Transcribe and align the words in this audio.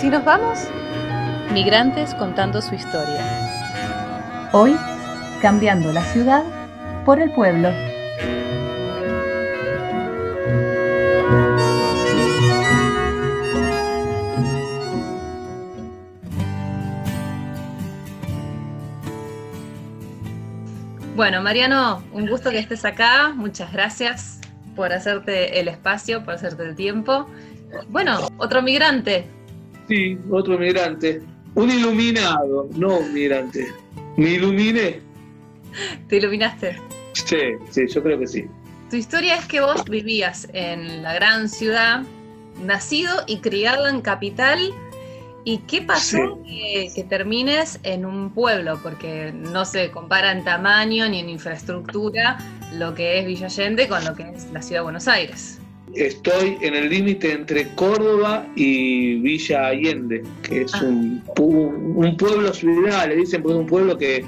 si 0.00 0.10
nos 0.10 0.24
vamos? 0.24 0.58
Migrantes 1.52 2.14
contando 2.14 2.60
su 2.60 2.74
historia. 2.74 4.50
Hoy, 4.52 4.76
cambiando 5.40 5.90
la 5.90 6.02
ciudad 6.04 6.44
por 7.06 7.18
el 7.18 7.32
pueblo. 7.32 7.70
Bueno, 21.14 21.40
Mariano, 21.40 22.02
un 22.12 22.26
gusto 22.26 22.50
que 22.50 22.58
estés 22.58 22.84
acá. 22.84 23.32
Muchas 23.34 23.72
gracias 23.72 24.40
por 24.74 24.92
hacerte 24.92 25.58
el 25.58 25.68
espacio, 25.68 26.22
por 26.22 26.34
hacerte 26.34 26.64
el 26.64 26.76
tiempo. 26.76 27.26
Bueno, 27.88 28.28
otro 28.36 28.60
migrante. 28.60 29.35
Sí, 29.88 30.18
otro 30.30 30.58
migrante. 30.58 31.22
Un 31.54 31.70
iluminado, 31.70 32.68
no 32.76 32.98
un 32.98 33.14
migrante. 33.14 33.66
¿Me 34.16 34.30
iluminé? 34.32 35.00
¿Te 36.08 36.16
iluminaste? 36.16 36.76
Sí, 37.12 37.36
sí, 37.70 37.86
yo 37.88 38.02
creo 38.02 38.18
que 38.18 38.26
sí. 38.26 38.44
Tu 38.90 38.96
historia 38.96 39.36
es 39.36 39.46
que 39.46 39.60
vos 39.60 39.84
vivías 39.84 40.48
en 40.52 41.02
la 41.02 41.14
gran 41.14 41.48
ciudad, 41.48 42.02
nacido 42.62 43.12
y 43.26 43.38
criado 43.38 43.86
en 43.88 44.00
capital. 44.00 44.72
¿Y 45.44 45.58
qué 45.58 45.82
pasó 45.82 46.42
que, 46.44 46.90
que, 46.92 47.04
termines 47.04 47.78
en 47.84 48.04
un 48.04 48.30
pueblo? 48.30 48.80
Porque 48.82 49.32
no 49.32 49.64
se 49.64 49.92
compara 49.92 50.32
en 50.32 50.42
tamaño 50.42 51.08
ni 51.08 51.20
en 51.20 51.28
infraestructura 51.28 52.38
lo 52.72 52.94
que 52.94 53.20
es 53.20 53.26
Villa 53.26 53.46
Allende 53.46 53.86
con 53.86 54.04
lo 54.04 54.14
que 54.14 54.28
es 54.30 54.50
la 54.50 54.60
ciudad 54.60 54.80
de 54.80 54.84
Buenos 54.84 55.06
Aires 55.06 55.60
estoy 55.96 56.58
en 56.60 56.74
el 56.74 56.88
límite 56.90 57.32
entre 57.32 57.68
Córdoba 57.74 58.46
y 58.54 59.16
Villa 59.16 59.68
Allende, 59.68 60.22
que 60.42 60.62
es 60.62 60.74
un, 60.82 61.22
un, 61.38 62.16
pueblo 62.16 62.52
ciudad, 62.52 63.08
le 63.08 63.16
dicen, 63.16 63.42
porque 63.42 63.54
es 63.56 63.60
un 63.60 63.66
pueblo 63.66 63.98
que 63.98 64.24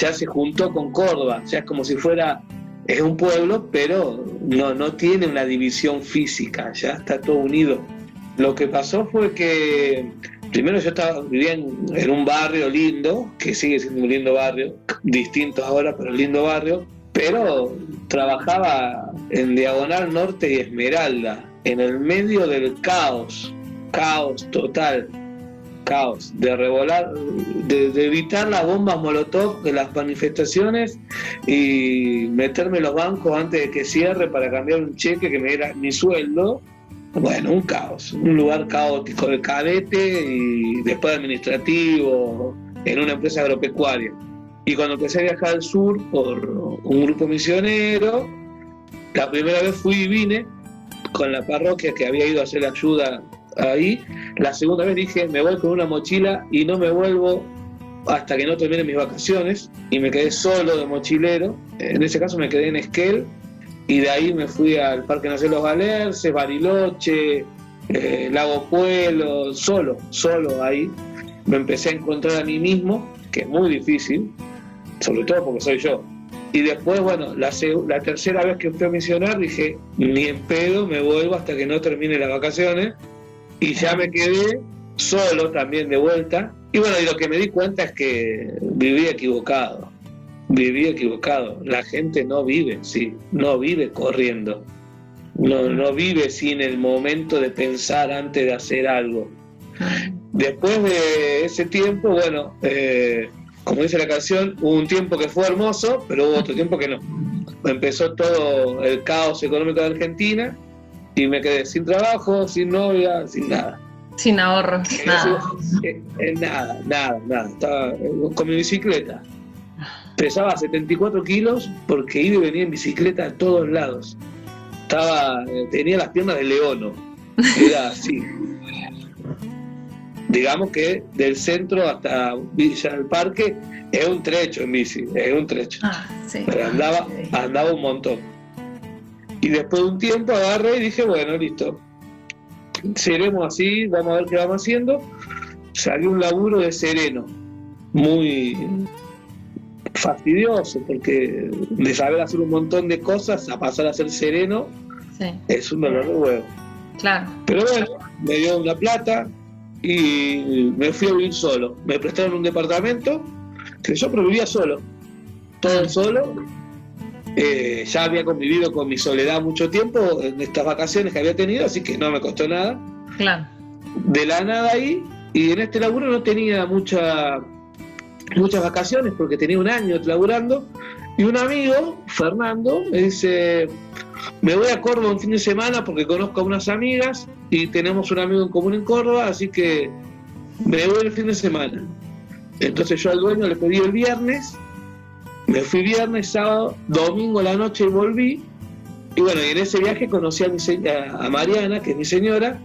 ya 0.00 0.12
se 0.12 0.26
juntó 0.26 0.72
con 0.72 0.92
Córdoba, 0.92 1.42
ya 1.46 1.60
es 1.60 1.64
como 1.64 1.84
si 1.84 1.96
fuera, 1.96 2.42
es 2.86 3.00
un 3.00 3.16
pueblo, 3.16 3.68
pero 3.70 4.24
no, 4.42 4.74
no 4.74 4.92
tiene 4.94 5.26
una 5.26 5.44
división 5.44 6.02
física, 6.02 6.72
ya 6.72 6.92
está 6.94 7.20
todo 7.20 7.36
unido. 7.36 7.80
Lo 8.36 8.54
que 8.54 8.68
pasó 8.68 9.06
fue 9.06 9.32
que 9.32 10.10
primero 10.52 10.78
yo 10.78 10.90
estaba, 10.90 11.22
vivía 11.22 11.52
en 11.54 12.10
un 12.10 12.24
barrio 12.24 12.68
lindo, 12.68 13.30
que 13.38 13.54
sigue 13.54 13.78
siendo 13.78 14.02
un 14.02 14.08
lindo 14.08 14.34
barrio, 14.34 14.76
distinto 15.02 15.64
ahora, 15.64 15.96
pero 15.96 16.10
lindo 16.10 16.44
barrio, 16.44 16.86
pero 17.16 17.74
trabajaba 18.08 19.10
en 19.30 19.56
Diagonal 19.56 20.12
Norte 20.12 20.52
y 20.52 20.56
Esmeralda, 20.56 21.42
en 21.64 21.80
el 21.80 21.98
medio 21.98 22.46
del 22.46 22.78
caos, 22.82 23.54
caos 23.90 24.46
total, 24.50 25.08
caos, 25.84 26.30
de 26.34 26.54
revolar, 26.54 27.14
de, 27.14 27.86
evitar 28.04 28.48
las 28.48 28.66
bombas 28.66 28.98
molotov 28.98 29.62
de 29.62 29.72
las 29.72 29.94
manifestaciones 29.94 30.98
y 31.46 32.28
meterme 32.32 32.80
los 32.80 32.92
bancos 32.92 33.34
antes 33.34 33.62
de 33.62 33.70
que 33.70 33.84
cierre 33.86 34.28
para 34.28 34.50
cambiar 34.50 34.82
un 34.82 34.94
cheque 34.94 35.30
que 35.30 35.38
me 35.38 35.48
diera 35.48 35.72
mi 35.72 35.92
sueldo. 35.92 36.60
Bueno, 37.14 37.50
un 37.50 37.62
caos, 37.62 38.12
un 38.12 38.36
lugar 38.36 38.68
caótico 38.68 39.28
de 39.28 39.40
cadete 39.40 40.22
y 40.22 40.82
después 40.82 41.16
administrativo 41.16 42.54
en 42.84 42.98
una 42.98 43.12
empresa 43.12 43.40
agropecuaria. 43.40 44.12
Y 44.66 44.74
cuando 44.74 44.94
empecé 44.94 45.20
a 45.20 45.22
viajar 45.22 45.48
al 45.50 45.62
sur 45.62 45.96
por 46.10 46.44
un 46.82 47.06
grupo 47.06 47.28
misionero, 47.28 48.28
la 49.14 49.30
primera 49.30 49.62
vez 49.62 49.76
fui 49.76 49.94
y 49.94 50.08
vine 50.08 50.44
con 51.12 51.30
la 51.30 51.46
parroquia 51.46 51.94
que 51.94 52.04
había 52.04 52.26
ido 52.26 52.40
a 52.40 52.44
hacer 52.44 52.66
ayuda 52.66 53.22
ahí. 53.58 54.04
La 54.38 54.52
segunda 54.52 54.84
vez 54.84 54.96
dije, 54.96 55.28
me 55.28 55.40
voy 55.40 55.56
con 55.58 55.70
una 55.70 55.86
mochila 55.86 56.44
y 56.50 56.64
no 56.64 56.78
me 56.78 56.90
vuelvo 56.90 57.44
hasta 58.08 58.36
que 58.36 58.44
no 58.44 58.56
termine 58.56 58.82
mis 58.82 58.96
vacaciones. 58.96 59.70
Y 59.90 60.00
me 60.00 60.10
quedé 60.10 60.32
solo 60.32 60.76
de 60.76 60.84
mochilero. 60.84 61.54
En 61.78 62.02
ese 62.02 62.18
caso 62.18 62.36
me 62.36 62.48
quedé 62.48 62.66
en 62.66 62.76
Esquel. 62.76 63.24
Y 63.86 64.00
de 64.00 64.10
ahí 64.10 64.34
me 64.34 64.48
fui 64.48 64.76
al 64.78 65.04
Parque 65.04 65.28
Nacional 65.28 65.58
Los 65.58 65.64
Galerces, 65.64 66.32
Bariloche, 66.32 67.44
eh, 67.88 68.28
Lago 68.32 68.64
Pueblo, 68.64 69.54
solo, 69.54 69.96
solo 70.10 70.60
ahí. 70.60 70.90
Me 71.44 71.56
empecé 71.56 71.90
a 71.90 71.92
encontrar 71.92 72.42
a 72.42 72.44
mí 72.44 72.58
mismo, 72.58 73.08
que 73.30 73.42
es 73.42 73.48
muy 73.48 73.70
difícil, 73.70 74.32
sobre 75.00 75.24
todo 75.24 75.44
porque 75.44 75.60
soy 75.60 75.78
yo. 75.78 76.02
Y 76.52 76.62
después, 76.62 77.00
bueno, 77.00 77.34
la, 77.34 77.50
la 77.86 78.00
tercera 78.00 78.44
vez 78.44 78.56
que 78.56 78.70
fui 78.70 78.86
a 78.86 78.90
misionar 78.90 79.38
dije, 79.38 79.76
ni 79.98 80.26
en 80.26 80.38
pedo 80.40 80.86
me 80.86 81.00
vuelvo 81.00 81.34
hasta 81.34 81.56
que 81.56 81.66
no 81.66 81.80
termine 81.80 82.18
las 82.18 82.30
vacaciones. 82.30 82.94
Y 83.60 83.74
ya 83.74 83.96
me 83.96 84.10
quedé 84.10 84.60
solo 84.96 85.50
también 85.50 85.88
de 85.88 85.96
vuelta. 85.96 86.52
Y 86.72 86.78
bueno, 86.78 86.96
y 87.00 87.04
lo 87.04 87.16
que 87.16 87.28
me 87.28 87.38
di 87.38 87.48
cuenta 87.48 87.84
es 87.84 87.92
que 87.92 88.54
viví 88.60 89.06
equivocado. 89.06 89.90
Viví 90.48 90.86
equivocado. 90.86 91.60
La 91.64 91.82
gente 91.82 92.24
no 92.24 92.44
vive, 92.44 92.78
sí, 92.82 93.14
no 93.32 93.58
vive 93.58 93.90
corriendo. 93.90 94.64
No, 95.34 95.68
no 95.68 95.92
vive 95.92 96.30
sin 96.30 96.60
el 96.62 96.78
momento 96.78 97.40
de 97.40 97.50
pensar 97.50 98.10
antes 98.10 98.44
de 98.46 98.54
hacer 98.54 98.88
algo. 98.88 99.30
Después 100.32 100.82
de 100.82 101.44
ese 101.44 101.66
tiempo, 101.66 102.10
bueno, 102.10 102.56
eh, 102.62 103.28
como 103.66 103.82
dice 103.82 103.98
la 103.98 104.06
canción, 104.06 104.54
hubo 104.60 104.76
un 104.76 104.86
tiempo 104.86 105.18
que 105.18 105.28
fue 105.28 105.44
hermoso, 105.44 106.04
pero 106.06 106.28
hubo 106.28 106.38
otro 106.38 106.54
tiempo 106.54 106.78
que 106.78 106.86
no. 106.86 107.00
Empezó 107.64 108.14
todo 108.14 108.80
el 108.84 109.02
caos 109.02 109.42
económico 109.42 109.80
de 109.80 109.86
Argentina 109.86 110.56
y 111.16 111.26
me 111.26 111.40
quedé 111.40 111.66
sin 111.66 111.84
trabajo, 111.84 112.46
sin 112.46 112.68
novia, 112.68 113.26
sin 113.26 113.48
nada. 113.48 113.80
Sin 114.14 114.38
ahorro, 114.38 114.82
nada. 115.04 115.42
Eh, 115.82 116.00
eh, 116.20 116.34
nada, 116.34 116.80
nada, 116.86 117.20
nada. 117.26 117.48
Estaba 117.48 117.88
eh, 117.94 118.10
con 118.36 118.48
mi 118.48 118.54
bicicleta. 118.54 119.20
Pesaba 120.16 120.56
74 120.56 121.24
kilos 121.24 121.68
porque 121.88 122.22
iba 122.22 122.36
y 122.36 122.38
venía 122.42 122.62
en 122.62 122.70
bicicleta 122.70 123.24
a 123.26 123.32
todos 123.32 123.68
lados. 123.68 124.16
Estaba, 124.82 125.44
tenía 125.72 125.98
las 125.98 126.10
piernas 126.10 126.36
de 126.36 126.44
leono. 126.44 126.92
Era 127.60 127.88
así 127.88 128.22
digamos 130.28 130.70
que 130.70 131.02
del 131.14 131.36
centro 131.36 131.88
hasta 131.88 132.34
Villa 132.52 132.90
del 132.90 133.06
Parque 133.06 133.56
es 133.92 134.06
un 134.06 134.22
trecho 134.22 134.62
en 134.62 134.72
bici, 134.72 135.04
es 135.14 135.32
un 135.32 135.46
trecho. 135.46 135.80
Ah, 135.82 136.06
Pero 136.32 136.66
andaba, 136.66 137.06
andaba 137.32 137.72
un 137.72 137.82
montón. 137.82 138.18
Y 139.40 139.48
después 139.48 139.82
de 139.82 139.88
un 139.88 139.98
tiempo 139.98 140.32
agarré 140.32 140.78
y 140.78 140.80
dije, 140.80 141.04
bueno, 141.04 141.36
listo, 141.36 141.78
seremos 142.94 143.46
así, 143.46 143.86
vamos 143.86 144.12
a 144.12 144.16
ver 144.16 144.24
qué 144.26 144.36
vamos 144.36 144.62
haciendo. 144.62 145.00
Salió 145.72 146.10
un 146.10 146.20
laburo 146.20 146.60
de 146.60 146.72
sereno, 146.72 147.26
muy 147.92 148.56
fastidioso, 149.94 150.80
porque 150.86 151.50
de 151.70 151.94
saber 151.94 152.20
hacer 152.20 152.40
un 152.40 152.50
montón 152.50 152.88
de 152.88 152.98
cosas 153.00 153.48
a 153.48 153.58
pasar 153.58 153.86
a 153.86 153.92
ser 153.92 154.10
sereno 154.10 154.66
es 155.48 155.72
un 155.72 155.80
dolor 155.80 156.06
de 156.06 156.14
huevo. 156.14 156.44
Claro. 156.98 157.30
Pero 157.46 157.62
bueno, 157.70 157.86
me 158.22 158.34
dio 158.34 158.58
una 158.58 158.74
plata, 158.74 159.28
y 159.86 160.72
me 160.76 160.92
fui 160.92 161.08
a 161.08 161.14
vivir 161.14 161.32
solo. 161.32 161.76
Me 161.84 161.98
prestaron 161.98 162.34
un 162.34 162.42
departamento 162.42 163.22
que 163.82 163.94
yo 163.94 164.10
pero 164.10 164.24
vivía 164.24 164.46
solo, 164.46 164.80
todo 165.60 165.82
ah. 165.84 165.88
solo. 165.88 166.34
Eh, 167.36 167.84
ya 167.86 168.04
había 168.04 168.24
convivido 168.24 168.72
con 168.72 168.88
mi 168.88 168.96
soledad 168.96 169.42
mucho 169.42 169.68
tiempo 169.68 170.22
en 170.22 170.40
estas 170.40 170.64
vacaciones 170.64 171.12
que 171.12 171.18
había 171.18 171.36
tenido, 171.36 171.66
así 171.66 171.82
que 171.82 171.98
no 171.98 172.10
me 172.10 172.20
costó 172.20 172.48
nada. 172.48 172.80
Claro. 173.18 173.46
De 174.06 174.24
la 174.26 174.42
nada 174.42 174.70
ahí, 174.72 175.04
y 175.34 175.52
en 175.52 175.60
este 175.60 175.78
laburo 175.78 176.06
no 176.06 176.22
tenía 176.22 176.64
mucha, 176.64 177.38
muchas 178.36 178.62
vacaciones 178.62 179.12
porque 179.18 179.36
tenía 179.36 179.58
un 179.58 179.68
año 179.68 180.00
laburando. 180.04 180.66
Y 181.18 181.24
un 181.24 181.36
amigo, 181.36 182.02
Fernando, 182.06 182.82
me 182.90 183.02
dice, 183.02 183.68
me 184.42 184.54
voy 184.56 184.68
a 184.68 184.80
Córdoba 184.80 185.12
un 185.12 185.20
fin 185.20 185.30
de 185.30 185.38
semana 185.38 185.84
porque 185.84 186.06
conozco 186.06 186.40
a 186.40 186.44
unas 186.44 186.68
amigas 186.68 187.28
y 187.50 187.66
tenemos 187.68 188.10
un 188.10 188.18
amigo 188.18 188.42
en 188.42 188.48
común 188.48 188.74
en 188.74 188.84
Córdoba, 188.84 189.26
así 189.26 189.48
que 189.48 189.90
me 190.64 190.86
voy 190.86 191.06
el 191.06 191.12
fin 191.12 191.26
de 191.26 191.34
semana. 191.34 191.84
Entonces 192.60 193.02
yo 193.02 193.10
al 193.10 193.20
dueño 193.20 193.46
le 193.46 193.56
pedí 193.56 193.76
el 193.76 193.92
viernes, 193.92 194.56
me 195.46 195.60
fui 195.60 195.82
viernes, 195.82 196.30
sábado, 196.30 196.76
domingo 196.88 197.42
la 197.42 197.56
noche 197.56 197.84
y 197.84 197.88
volví. 197.88 198.42
Y 199.14 199.20
bueno, 199.20 199.40
en 199.40 199.58
ese 199.58 199.78
viaje 199.78 200.08
conocí 200.08 200.44
a 200.44 201.30
Mariana, 201.30 201.80
que 201.80 201.92
es 201.92 201.96
mi 201.96 202.04
señora, 202.04 202.60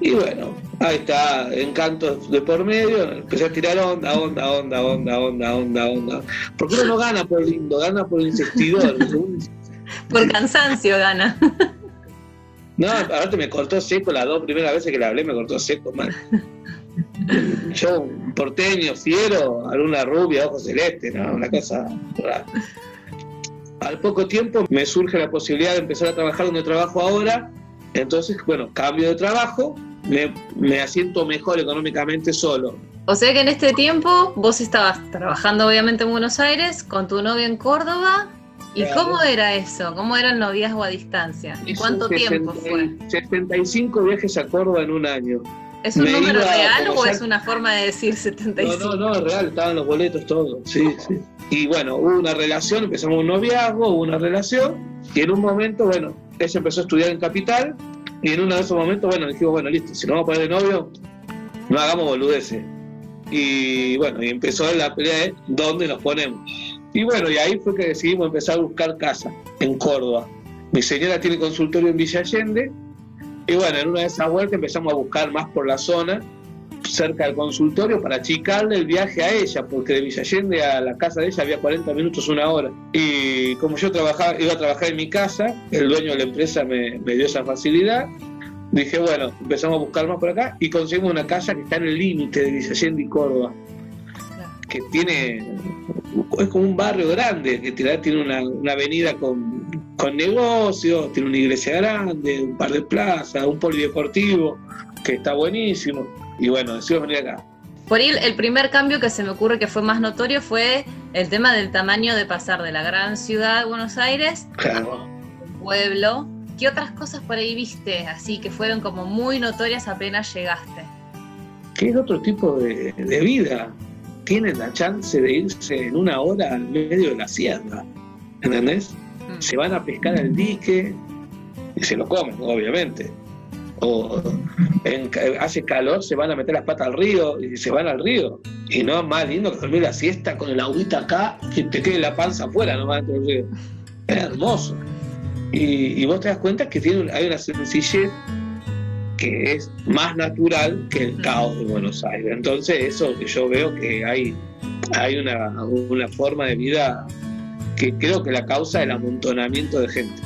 y 0.00 0.10
bueno, 0.12 0.54
ahí 0.78 0.96
está, 0.96 1.52
encantos 1.52 2.30
de 2.30 2.40
por 2.40 2.64
medio, 2.64 3.12
empecé 3.12 3.46
a 3.46 3.52
tirar 3.52 3.78
onda, 3.78 4.16
onda, 4.16 4.48
onda, 4.48 4.80
onda, 4.80 5.20
onda, 5.20 5.56
onda, 5.56 5.86
onda. 5.86 6.22
Porque 6.56 6.76
uno 6.76 6.84
no 6.84 6.96
gana 6.98 7.24
por 7.24 7.44
lindo, 7.44 7.78
gana 7.78 8.06
por 8.06 8.20
el 8.20 8.28
insectidor. 8.28 8.96
Por 10.08 10.30
cansancio 10.30 10.98
gana. 10.98 11.38
No, 12.78 12.92
aparte 12.92 13.36
me 13.36 13.50
cortó 13.50 13.80
seco 13.80 14.12
las 14.12 14.24
dos 14.24 14.44
primeras 14.44 14.72
veces 14.72 14.92
que 14.92 14.98
le 15.00 15.04
hablé, 15.04 15.24
me 15.24 15.34
cortó 15.34 15.58
seco, 15.58 15.92
mal. 15.92 16.14
Yo, 17.74 18.02
un 18.02 18.32
porteño, 18.34 18.94
fiero, 18.94 19.68
alguna 19.68 20.04
rubia, 20.04 20.46
ojos 20.46 20.64
celeste, 20.64 21.10
¿no? 21.10 21.34
Una 21.34 21.50
cosa 21.50 21.88
Al 23.80 24.00
poco 24.00 24.28
tiempo 24.28 24.64
me 24.70 24.86
surge 24.86 25.18
la 25.18 25.28
posibilidad 25.28 25.72
de 25.72 25.78
empezar 25.78 26.08
a 26.08 26.14
trabajar 26.14 26.46
donde 26.46 26.62
trabajo 26.62 27.00
ahora. 27.00 27.50
Entonces, 27.94 28.36
bueno, 28.46 28.70
cambio 28.72 29.08
de 29.08 29.16
trabajo 29.16 29.74
me, 30.04 30.80
asiento 30.80 31.26
mejor 31.26 31.58
económicamente 31.58 32.32
solo. 32.32 32.76
O 33.06 33.14
sea 33.14 33.32
que 33.32 33.40
en 33.40 33.48
este 33.48 33.72
tiempo 33.72 34.32
vos 34.36 34.60
estabas 34.60 34.98
trabajando 35.10 35.66
obviamente 35.66 36.04
en 36.04 36.10
Buenos 36.10 36.38
Aires, 36.38 36.84
con 36.84 37.08
tu 37.08 37.22
novia 37.22 37.46
en 37.46 37.56
Córdoba. 37.56 38.28
¿Y 38.74 38.84
cómo 38.94 39.20
era 39.22 39.54
eso? 39.54 39.94
¿Cómo 39.94 40.16
era 40.16 40.30
el 40.30 40.38
noviazgo 40.38 40.84
a 40.84 40.88
distancia? 40.88 41.60
¿Y 41.66 41.74
cuánto 41.74 42.08
tiempo 42.08 42.52
fue? 42.52 42.96
75 43.08 44.02
viajes 44.04 44.36
a 44.36 44.46
Córdoba 44.46 44.82
en 44.82 44.90
un 44.90 45.06
año. 45.06 45.42
¿Es 45.84 45.96
un 45.96 46.10
número 46.10 46.40
real 46.40 46.88
o 46.94 47.06
es 47.06 47.20
una 47.20 47.40
forma 47.40 47.72
de 47.74 47.86
decir 47.86 48.14
75? 48.14 48.78
No, 48.78 48.96
no, 48.96 49.08
no, 49.08 49.14
es 49.14 49.20
real, 49.22 49.46
estaban 49.46 49.76
los 49.76 49.86
boletos 49.86 50.26
todos, 50.26 50.58
sí, 50.64 50.94
sí. 50.98 51.18
Y 51.50 51.66
bueno, 51.68 51.96
hubo 51.96 52.18
una 52.18 52.34
relación, 52.34 52.84
empezamos 52.84 53.20
un 53.20 53.28
noviazgo, 53.28 53.88
hubo 53.88 54.02
una 54.02 54.18
relación, 54.18 55.00
y 55.14 55.20
en 55.20 55.30
un 55.30 55.40
momento, 55.40 55.86
bueno, 55.86 56.14
ella 56.38 56.58
empezó 56.58 56.80
a 56.80 56.82
estudiar 56.82 57.10
en 57.10 57.20
Capital, 57.20 57.76
y 58.22 58.32
en 58.32 58.40
uno 58.40 58.56
de 58.56 58.60
esos 58.60 58.76
momentos, 58.76 59.08
bueno, 59.08 59.28
dijimos, 59.28 59.52
bueno, 59.52 59.70
listo, 59.70 59.94
si 59.94 60.06
nos 60.06 60.16
vamos 60.16 60.24
a 60.24 60.34
poner 60.34 60.48
de 60.48 60.48
novio, 60.48 60.92
no 61.68 61.78
hagamos 61.78 62.06
boludeces. 62.06 62.62
Y 63.30 63.96
bueno, 63.98 64.22
y 64.22 64.30
empezó 64.30 64.72
la 64.74 64.94
pelea 64.94 65.26
de 65.26 65.34
dónde 65.48 65.86
nos 65.86 66.02
ponemos. 66.02 66.40
Y 66.94 67.04
bueno, 67.04 67.30
y 67.30 67.36
ahí 67.36 67.58
fue 67.58 67.74
que 67.74 67.88
decidimos 67.88 68.28
empezar 68.28 68.58
a 68.58 68.62
buscar 68.62 68.96
casa 68.98 69.32
en 69.60 69.78
Córdoba. 69.78 70.26
Mi 70.72 70.82
señora 70.82 71.20
tiene 71.20 71.38
consultorio 71.38 71.88
en 71.88 71.96
Villa 71.96 72.20
Allende, 72.20 72.70
y 73.48 73.54
bueno, 73.54 73.78
en 73.78 73.88
una 73.88 74.00
de 74.00 74.06
esas 74.06 74.30
vueltas 74.30 74.54
empezamos 74.54 74.92
a 74.92 74.96
buscar 74.96 75.32
más 75.32 75.48
por 75.48 75.66
la 75.66 75.78
zona, 75.78 76.20
cerca 76.84 77.24
del 77.24 77.34
consultorio, 77.34 78.00
para 78.00 78.16
achicarle 78.16 78.76
el 78.76 78.84
viaje 78.84 79.22
a 79.22 79.32
ella, 79.32 79.66
porque 79.66 79.94
de 79.94 80.02
Villa 80.02 80.20
Allende 80.20 80.62
a 80.62 80.80
la 80.82 80.98
casa 80.98 81.22
de 81.22 81.28
ella 81.28 81.42
había 81.44 81.58
40 81.58 81.94
minutos, 81.94 82.28
una 82.28 82.50
hora. 82.50 82.70
Y 82.92 83.54
como 83.56 83.78
yo 83.78 83.90
trabajaba, 83.90 84.38
iba 84.38 84.52
a 84.52 84.58
trabajar 84.58 84.90
en 84.90 84.96
mi 84.96 85.08
casa, 85.08 85.54
el 85.70 85.88
dueño 85.88 86.12
de 86.12 86.18
la 86.18 86.24
empresa 86.24 86.62
me, 86.62 86.98
dio 86.98 87.24
esa 87.24 87.42
facilidad. 87.42 88.06
Dije, 88.70 88.98
bueno, 88.98 89.32
empezamos 89.40 89.76
a 89.76 89.80
buscar 89.80 90.06
más 90.06 90.18
por 90.18 90.28
acá 90.28 90.58
y 90.60 90.68
conseguimos 90.68 91.10
una 91.10 91.26
casa 91.26 91.54
que 91.54 91.62
está 91.62 91.76
en 91.76 91.84
el 91.84 91.98
límite 91.98 92.42
de 92.42 92.50
Villa 92.50 92.70
Allende 92.70 93.02
y 93.02 93.08
Córdoba, 93.08 93.54
que 94.68 94.80
tiene, 94.92 95.56
es 96.38 96.48
como 96.48 96.64
un 96.64 96.76
barrio 96.76 97.08
grande, 97.08 97.60
que 97.60 97.72
tiene 97.72 98.22
una, 98.22 98.42
una 98.42 98.72
avenida 98.72 99.14
con 99.14 99.58
con 99.98 100.16
negocios, 100.16 101.12
tiene 101.12 101.28
una 101.28 101.38
iglesia 101.38 101.76
grande, 101.78 102.44
un 102.44 102.56
par 102.56 102.70
de 102.70 102.82
plazas, 102.82 103.44
un 103.44 103.58
polideportivo, 103.58 104.56
que 105.04 105.14
está 105.14 105.34
buenísimo. 105.34 106.06
Y 106.38 106.48
bueno, 106.48 106.76
decidimos 106.76 107.08
venir 107.08 107.28
acá. 107.28 107.44
Por 107.88 107.98
ahí 107.98 108.10
el 108.22 108.36
primer 108.36 108.70
cambio 108.70 109.00
que 109.00 109.10
se 109.10 109.24
me 109.24 109.30
ocurre 109.30 109.58
que 109.58 109.66
fue 109.66 109.82
más 109.82 110.00
notorio 110.00 110.40
fue 110.40 110.84
el 111.14 111.28
tema 111.28 111.52
del 111.52 111.72
tamaño 111.72 112.14
de 112.14 112.26
pasar 112.26 112.62
de 112.62 112.70
la 112.70 112.82
gran 112.82 113.16
ciudad 113.16 113.60
de 113.60 113.66
Buenos 113.66 113.98
Aires 113.98 114.46
claro. 114.56 114.94
a 114.94 115.58
pueblo. 115.62 116.28
¿Qué 116.58 116.68
otras 116.68 116.92
cosas 116.92 117.20
por 117.22 117.36
ahí 117.36 117.54
viste 117.54 118.06
así 118.06 118.38
que 118.38 118.50
fueron 118.50 118.80
como 118.80 119.04
muy 119.04 119.40
notorias 119.40 119.88
apenas 119.88 120.32
llegaste? 120.32 120.82
Que 121.74 121.88
es 121.88 121.96
otro 121.96 122.20
tipo 122.20 122.58
de, 122.58 122.92
de 122.92 123.20
vida. 123.20 123.72
Tienen 124.28 124.58
la 124.58 124.70
chance 124.74 125.18
de 125.18 125.32
irse 125.32 125.86
en 125.86 125.96
una 125.96 126.20
hora 126.20 126.52
al 126.52 126.68
medio 126.68 127.08
de 127.08 127.16
la 127.16 127.26
sierra. 127.26 127.82
¿Entendés? 128.42 128.94
Mm. 129.26 129.40
se 129.40 129.56
van 129.56 129.72
a 129.72 129.82
pescar 129.82 130.18
al 130.18 130.36
dique 130.36 130.94
y 131.74 131.82
se 131.82 131.96
lo 131.96 132.06
comen, 132.06 132.36
obviamente. 132.38 133.10
O 133.80 134.20
hace 135.40 135.62
calor, 135.62 136.02
se 136.02 136.14
van 136.14 136.30
a 136.30 136.36
meter 136.36 136.56
las 136.56 136.64
patas 136.64 136.88
al 136.88 136.92
río 136.92 137.40
y 137.40 137.56
se 137.56 137.70
van 137.70 137.86
al 137.88 138.04
río. 138.04 138.38
Y 138.68 138.82
no 138.82 139.00
es 139.00 139.06
más 139.06 139.26
lindo 139.26 139.50
que 139.50 139.60
dormir 139.60 139.80
la 139.80 139.94
siesta 139.94 140.36
con 140.36 140.50
el 140.50 140.60
agüita 140.60 140.98
acá 140.98 141.38
y 141.56 141.62
te 141.62 141.80
quede 141.80 141.98
la 141.98 142.14
panza 142.14 142.44
afuera 142.44 142.76
nomás 142.76 143.06
dentro 143.06 143.14
del 143.14 143.26
río. 143.26 143.46
Es 144.08 144.16
hermoso. 144.24 144.76
Y, 145.52 146.04
vos 146.04 146.20
te 146.20 146.28
das 146.28 146.38
cuenta 146.38 146.68
que 146.68 146.82
tiene, 146.82 147.10
hay 147.12 147.28
una 147.28 147.38
sencillez 147.38 148.10
que 149.18 149.52
es 149.52 149.70
más 149.86 150.16
natural 150.16 150.86
que 150.90 151.04
el 151.04 151.20
caos 151.22 151.58
de 151.58 151.64
Buenos 151.66 152.02
Aires. 152.04 152.32
Entonces, 152.32 152.76
eso 152.94 153.18
que 153.18 153.26
yo 153.26 153.48
veo 153.48 153.74
que 153.74 154.04
hay, 154.04 154.34
hay 154.96 155.18
una, 155.18 155.64
una 155.64 156.08
forma 156.08 156.46
de 156.46 156.56
vida 156.56 157.06
que 157.76 157.92
creo 157.94 158.22
que 158.22 158.32
la 158.32 158.46
causa 158.46 158.82
el 158.82 158.90
amontonamiento 158.90 159.80
de 159.80 159.88
gente. 159.88 160.22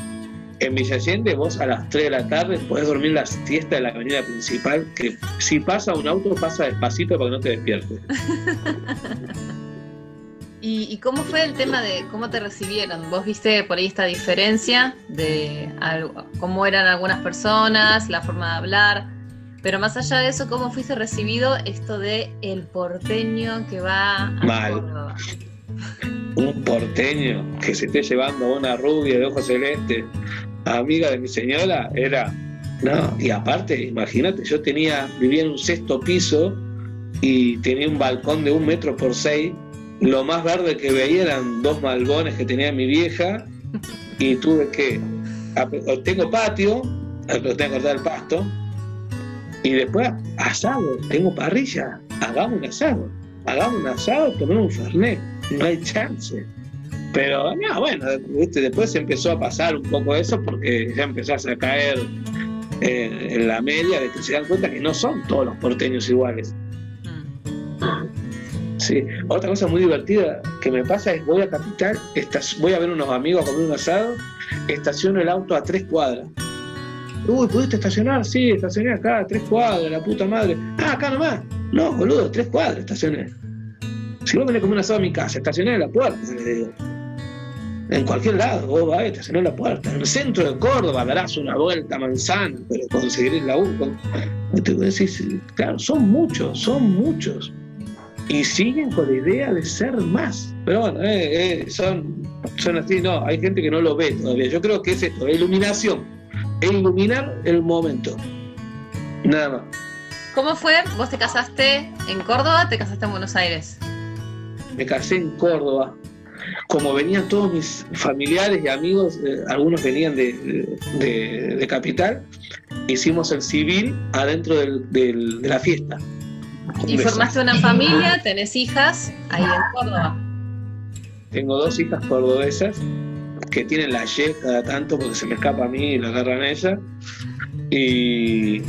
En 0.61 0.77
Villa 0.77 0.95
Allende 0.95 1.35
vos 1.35 1.59
a 1.59 1.67
las 1.67 1.89
3 1.91 2.05
de 2.05 2.11
la 2.11 2.29
tarde 2.29 2.59
podés 2.69 2.87
dormir 2.87 3.13
la 3.13 3.27
siesta 3.27 3.77
de 3.77 3.83
la 3.83 3.89
avenida 3.89 4.23
principal, 4.23 4.87
que 4.95 5.17
si 5.39 5.59
pasa 5.59 5.93
un 5.95 6.07
auto 6.07 6.35
pasa 6.37 6.67
despacito 6.67 7.19
para 7.19 7.31
que 7.31 7.37
no 7.37 7.41
te 7.41 7.49
despiertes. 7.51 7.99
¿Y, 10.65 10.97
cómo 10.99 11.25
fue 11.25 11.45
el 11.45 11.55
tema 11.55 11.83
de 11.83 12.05
cómo 12.13 12.31
te 12.31 12.39
recibieron? 12.39 13.11
¿Vos 13.11 13.25
viste 13.25 13.65
por 13.65 13.79
ahí 13.79 13.87
esta 13.87 14.05
diferencia 14.05 14.95
de 15.09 15.69
cómo 16.39 16.67
eran 16.67 16.87
algunas 16.87 17.19
personas, 17.19 18.09
la 18.09 18.21
forma 18.21 18.53
de 18.53 18.57
hablar? 18.59 19.07
Pero 19.61 19.81
más 19.81 19.97
allá 19.97 20.19
de 20.19 20.29
eso, 20.29 20.49
¿cómo 20.49 20.73
fuiste 20.73 20.95
recibido 20.95 21.57
esto 21.65 21.99
de 21.99 22.33
el 22.43 22.63
porteño 22.63 23.67
que 23.69 23.81
va 23.81 24.29
a 24.29 24.31
Mal 24.31 25.15
un 26.35 26.63
porteño 26.65 27.45
que 27.61 27.75
se 27.75 27.87
esté 27.87 28.03
llevando 28.03 28.47
a 28.47 28.59
una 28.59 28.77
rubia 28.77 29.19
de 29.19 29.27
ojos 29.27 29.47
celestes, 29.47 30.05
amiga 30.65 31.11
de 31.11 31.19
mi 31.19 31.29
señora, 31.29 31.91
era, 31.95 32.33
no, 32.83 33.17
y 33.19 33.31
aparte, 33.31 33.85
imagínate, 33.85 34.45
yo 34.45 34.61
tenía, 34.63 35.09
vivía 35.21 35.43
en 35.43 35.51
un 35.51 35.59
sexto 35.59 36.01
piso 36.01 36.55
y 37.21 37.59
tenía 37.59 37.89
un 37.89 37.99
balcón 37.99 38.45
de 38.45 38.53
un 38.53 38.67
metro 38.67 38.97
por 38.97 39.15
seis, 39.15 39.53
lo 40.03 40.25
más 40.25 40.45
verde 40.45 40.77
que 40.77 40.93
veía 40.93 41.23
eran 41.23 41.63
dos 41.63 41.81
malbones 41.81 42.35
que 42.35 42.45
tenía 42.45 42.73
mi 42.73 42.87
vieja 42.87 43.47
y 44.19 44.37
tuve 44.37 44.69
que, 44.71 45.01
tengo 46.05 46.31
patio, 46.31 46.83
lo 47.29 47.57
tengo 47.57 47.57
que 47.57 47.81
cortar 47.81 47.97
el 47.97 48.03
pasto, 48.03 48.47
y 49.63 49.73
después 49.73 50.11
asado, 50.39 50.99
tengo 51.09 51.35
parrilla, 51.35 52.01
hagamos 52.21 52.59
un 52.59 52.65
asado, 52.67 53.09
hagamos 53.47 53.81
un 53.81 53.87
asado, 53.87 54.33
tomemos 54.39 54.77
un 54.77 54.85
fernet 54.85 55.19
no 55.51 55.65
hay 55.65 55.81
chance. 55.83 56.45
Pero 57.13 57.55
no, 57.57 57.81
bueno, 57.81 58.07
después 58.07 58.95
empezó 58.95 59.33
a 59.33 59.41
pasar 59.41 59.77
un 59.77 59.83
poco 59.83 60.17
eso 60.17 60.41
porque 60.43 60.93
ya 60.97 61.05
empezás 61.05 61.47
a 61.47 61.57
caer 61.57 61.99
eh, 62.81 63.29
en 63.31 63.49
la 63.49 63.61
media 63.61 64.01
de 64.01 64.11
que 64.11 64.23
se 64.23 64.33
dan 64.33 64.47
cuenta 64.47 64.71
que 64.71 64.81
no 64.81 64.95
son 64.95 65.23
todos 65.27 65.47
los 65.47 65.57
porteños 65.59 66.09
iguales. 66.09 66.55
Sí. 68.83 69.05
Otra 69.29 69.49
cosa 69.49 69.67
muy 69.67 69.81
divertida 69.81 70.43
que 70.61 70.71
me 70.71 70.85
pasa 70.85 71.15
es 71.15 71.25
voy 71.25 71.43
a 71.43 71.49
Capital, 71.49 71.99
voy 72.61 72.73
a 72.73 72.79
ver 72.79 72.91
unos 72.91 73.09
amigos 73.09 73.43
a 73.43 73.47
comer 73.47 73.67
un 73.67 73.73
asado, 73.73 74.15
estaciono 74.69 75.21
el 75.21 75.29
auto 75.29 75.55
a 75.55 75.63
tres 75.63 75.85
cuadras. 75.85 76.29
Uy, 77.29 77.47
¿pudiste 77.47 77.77
estacionar? 77.77 78.25
Sí, 78.25 78.51
estacioné 78.51 78.95
acá, 78.95 79.21
a 79.21 79.27
tres 79.27 79.43
cuadras, 79.43 79.91
la 79.91 80.03
puta 80.03 80.27
madre. 80.27 80.57
Ah, 80.79 80.95
acá 80.95 81.11
nomás. 81.11 81.41
No, 81.73 81.93
boludo, 81.93 82.31
tres 82.31 82.49
cuadras 82.49 82.79
estacioné. 82.79 83.31
Si 84.25 84.37
vos 84.37 84.47
venís 84.47 84.61
como 84.61 84.73
un 84.73 84.81
asado 84.81 84.99
a 84.99 85.03
mi 85.03 85.13
casa, 85.13 85.39
estacioné 85.39 85.75
en 85.75 85.81
la 85.81 85.89
puerta, 85.89 86.19
le 86.33 86.55
digo. 86.55 86.73
En 87.91 88.05
cualquier 88.07 88.37
lado, 88.37 88.67
vos 88.67 88.89
vas, 88.89 89.05
estacioné 89.05 89.41
en 89.41 89.45
la 89.45 89.55
puerta. 89.55 89.91
En 89.91 90.01
el 90.01 90.07
centro 90.07 90.51
de 90.51 90.59
Córdoba 90.59 91.05
darás 91.05 91.37
una 91.37 91.57
vuelta 91.57 91.97
a 91.97 91.99
manzana, 91.99 92.59
pero 92.69 92.87
conseguirás 92.91 93.43
la 93.45 93.59
U. 93.59 93.69
Y 94.55 94.61
te 94.61 94.75
decís, 94.75 95.23
claro, 95.55 95.79
son 95.79 96.11
muchos, 96.11 96.59
son 96.59 96.97
muchos. 96.97 97.53
Y 98.33 98.45
siguen 98.45 98.91
con 98.91 99.09
la 99.09 99.19
idea 99.19 99.53
de 99.53 99.63
ser 99.63 99.93
más. 99.93 100.55
Pero 100.65 100.81
bueno, 100.81 101.03
eh, 101.03 101.61
eh, 101.65 101.71
son, 101.71 102.27
son 102.57 102.79
así, 102.79 103.01
no, 103.01 103.25
hay 103.27 103.39
gente 103.39 103.61
que 103.61 103.71
no 103.71 103.83
lo 103.83 103.95
ve 103.95 104.13
todavía. 104.13 104.47
Yo 104.47 104.61
creo 104.61 104.81
que 104.81 104.93
es 104.93 105.03
esto, 105.03 105.29
iluminación. 105.29 106.03
iluminar 106.63 107.39
el 107.45 107.61
momento. 107.61 108.17
Nada 109.25 109.49
más. 109.51 109.63
¿Cómo 110.35 110.57
fue? 110.57 110.77
¿Vos 110.97 111.11
te 111.11 111.19
casaste 111.19 111.93
en 112.09 112.21
Córdoba 112.21 112.67
te 112.71 112.79
casaste 112.79 113.05
en 113.05 113.11
Buenos 113.11 113.37
Aires? 113.37 113.79
me 114.77 114.87
casé 114.87 115.17
en 115.17 115.31
Córdoba. 115.33 115.95
Como 116.69 116.95
venían 116.95 117.29
todos 117.29 117.53
mis 117.53 117.87
familiares 117.93 118.63
y 118.65 118.69
amigos, 118.69 119.19
eh, 119.25 119.45
algunos 119.49 119.83
venían 119.83 120.17
de, 120.17 121.67
Capital, 121.69 122.23
hicimos 122.89 123.31
el 123.31 123.43
civil 123.43 123.95
adentro 124.13 124.55
de 124.57 125.13
la 125.43 125.59
fiesta. 125.59 125.99
¿Y 126.87 126.99
formaste 126.99 127.41
una 127.41 127.55
familia? 127.57 128.21
¿Tenés 128.23 128.55
hijas 128.57 129.13
ahí 129.31 129.43
en 129.43 129.63
Córdoba? 129.73 130.17
Tengo 131.31 131.57
dos 131.57 131.79
hijas 131.79 132.05
cordobesas 132.07 132.77
que 133.51 133.65
tienen 133.65 133.93
la 133.93 134.05
Y 134.05 134.35
cada 134.43 134.63
tanto 134.63 134.99
porque 134.99 135.15
se 135.15 135.27
me 135.27 135.35
escapa 135.35 135.65
a 135.65 135.69
mí 135.69 135.95
y 135.95 135.99
la 135.99 136.09
agarran 136.09 136.41
a 136.41 136.51
ella. 136.51 136.79
Y, 137.71 138.63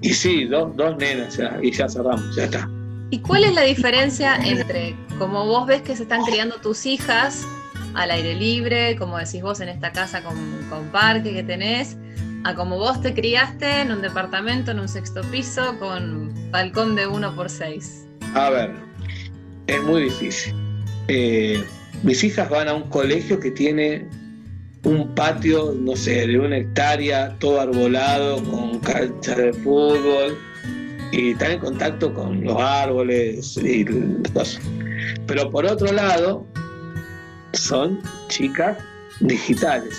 y 0.00 0.10
sí, 0.12 0.44
dos, 0.44 0.74
dos 0.76 0.96
nenas 0.96 1.38
y 1.62 1.70
ya 1.70 1.88
cerramos, 1.88 2.34
ya 2.36 2.44
está. 2.44 2.68
¿Y 3.10 3.18
cuál 3.20 3.44
es 3.44 3.54
la 3.54 3.62
diferencia 3.62 4.36
entre 4.36 4.94
como 5.18 5.44
vos 5.44 5.66
ves 5.66 5.82
que 5.82 5.96
se 5.96 6.04
están 6.04 6.22
criando 6.24 6.56
tus 6.56 6.86
hijas 6.86 7.46
al 7.94 8.10
aire 8.10 8.34
libre, 8.34 8.96
como 8.96 9.18
decís 9.18 9.42
vos 9.42 9.60
en 9.60 9.68
esta 9.68 9.92
casa 9.92 10.22
con, 10.22 10.36
parque 10.92 11.32
que 11.32 11.42
tenés, 11.42 11.96
a 12.44 12.54
como 12.54 12.78
vos 12.78 13.00
te 13.00 13.14
criaste 13.14 13.82
en 13.82 13.92
un 13.92 14.02
departamento, 14.02 14.70
en 14.70 14.80
un 14.80 14.88
sexto 14.88 15.20
piso, 15.30 15.78
con 15.78 16.32
balcón 16.50 16.96
de 16.96 17.06
uno 17.06 17.34
por 17.34 17.50
seis? 17.50 18.06
A 18.34 18.50
ver, 18.50 18.74
es 19.66 19.82
muy 19.82 20.04
difícil. 20.04 20.54
Eh, 21.08 21.62
mis 22.02 22.24
hijas 22.24 22.48
van 22.48 22.68
a 22.68 22.74
un 22.74 22.88
colegio 22.88 23.38
que 23.38 23.50
tiene 23.50 24.08
un 24.84 25.14
patio, 25.14 25.74
no 25.78 25.94
sé, 25.96 26.26
de 26.26 26.38
una 26.38 26.56
hectárea, 26.58 27.36
todo 27.38 27.60
arbolado, 27.60 28.42
con 28.44 28.78
canchas 28.80 29.36
de 29.36 29.52
fútbol, 29.52 30.38
y 31.12 31.32
estar 31.32 31.50
en 31.50 31.58
contacto 31.58 32.14
con 32.14 32.42
los 32.42 32.56
árboles 32.58 33.58
y 33.62 33.84
cosas. 34.32 34.60
Pero 35.26 35.50
por 35.50 35.66
otro 35.66 35.92
lado, 35.92 36.46
son 37.52 38.00
chicas 38.28 38.78
digitales 39.20 39.98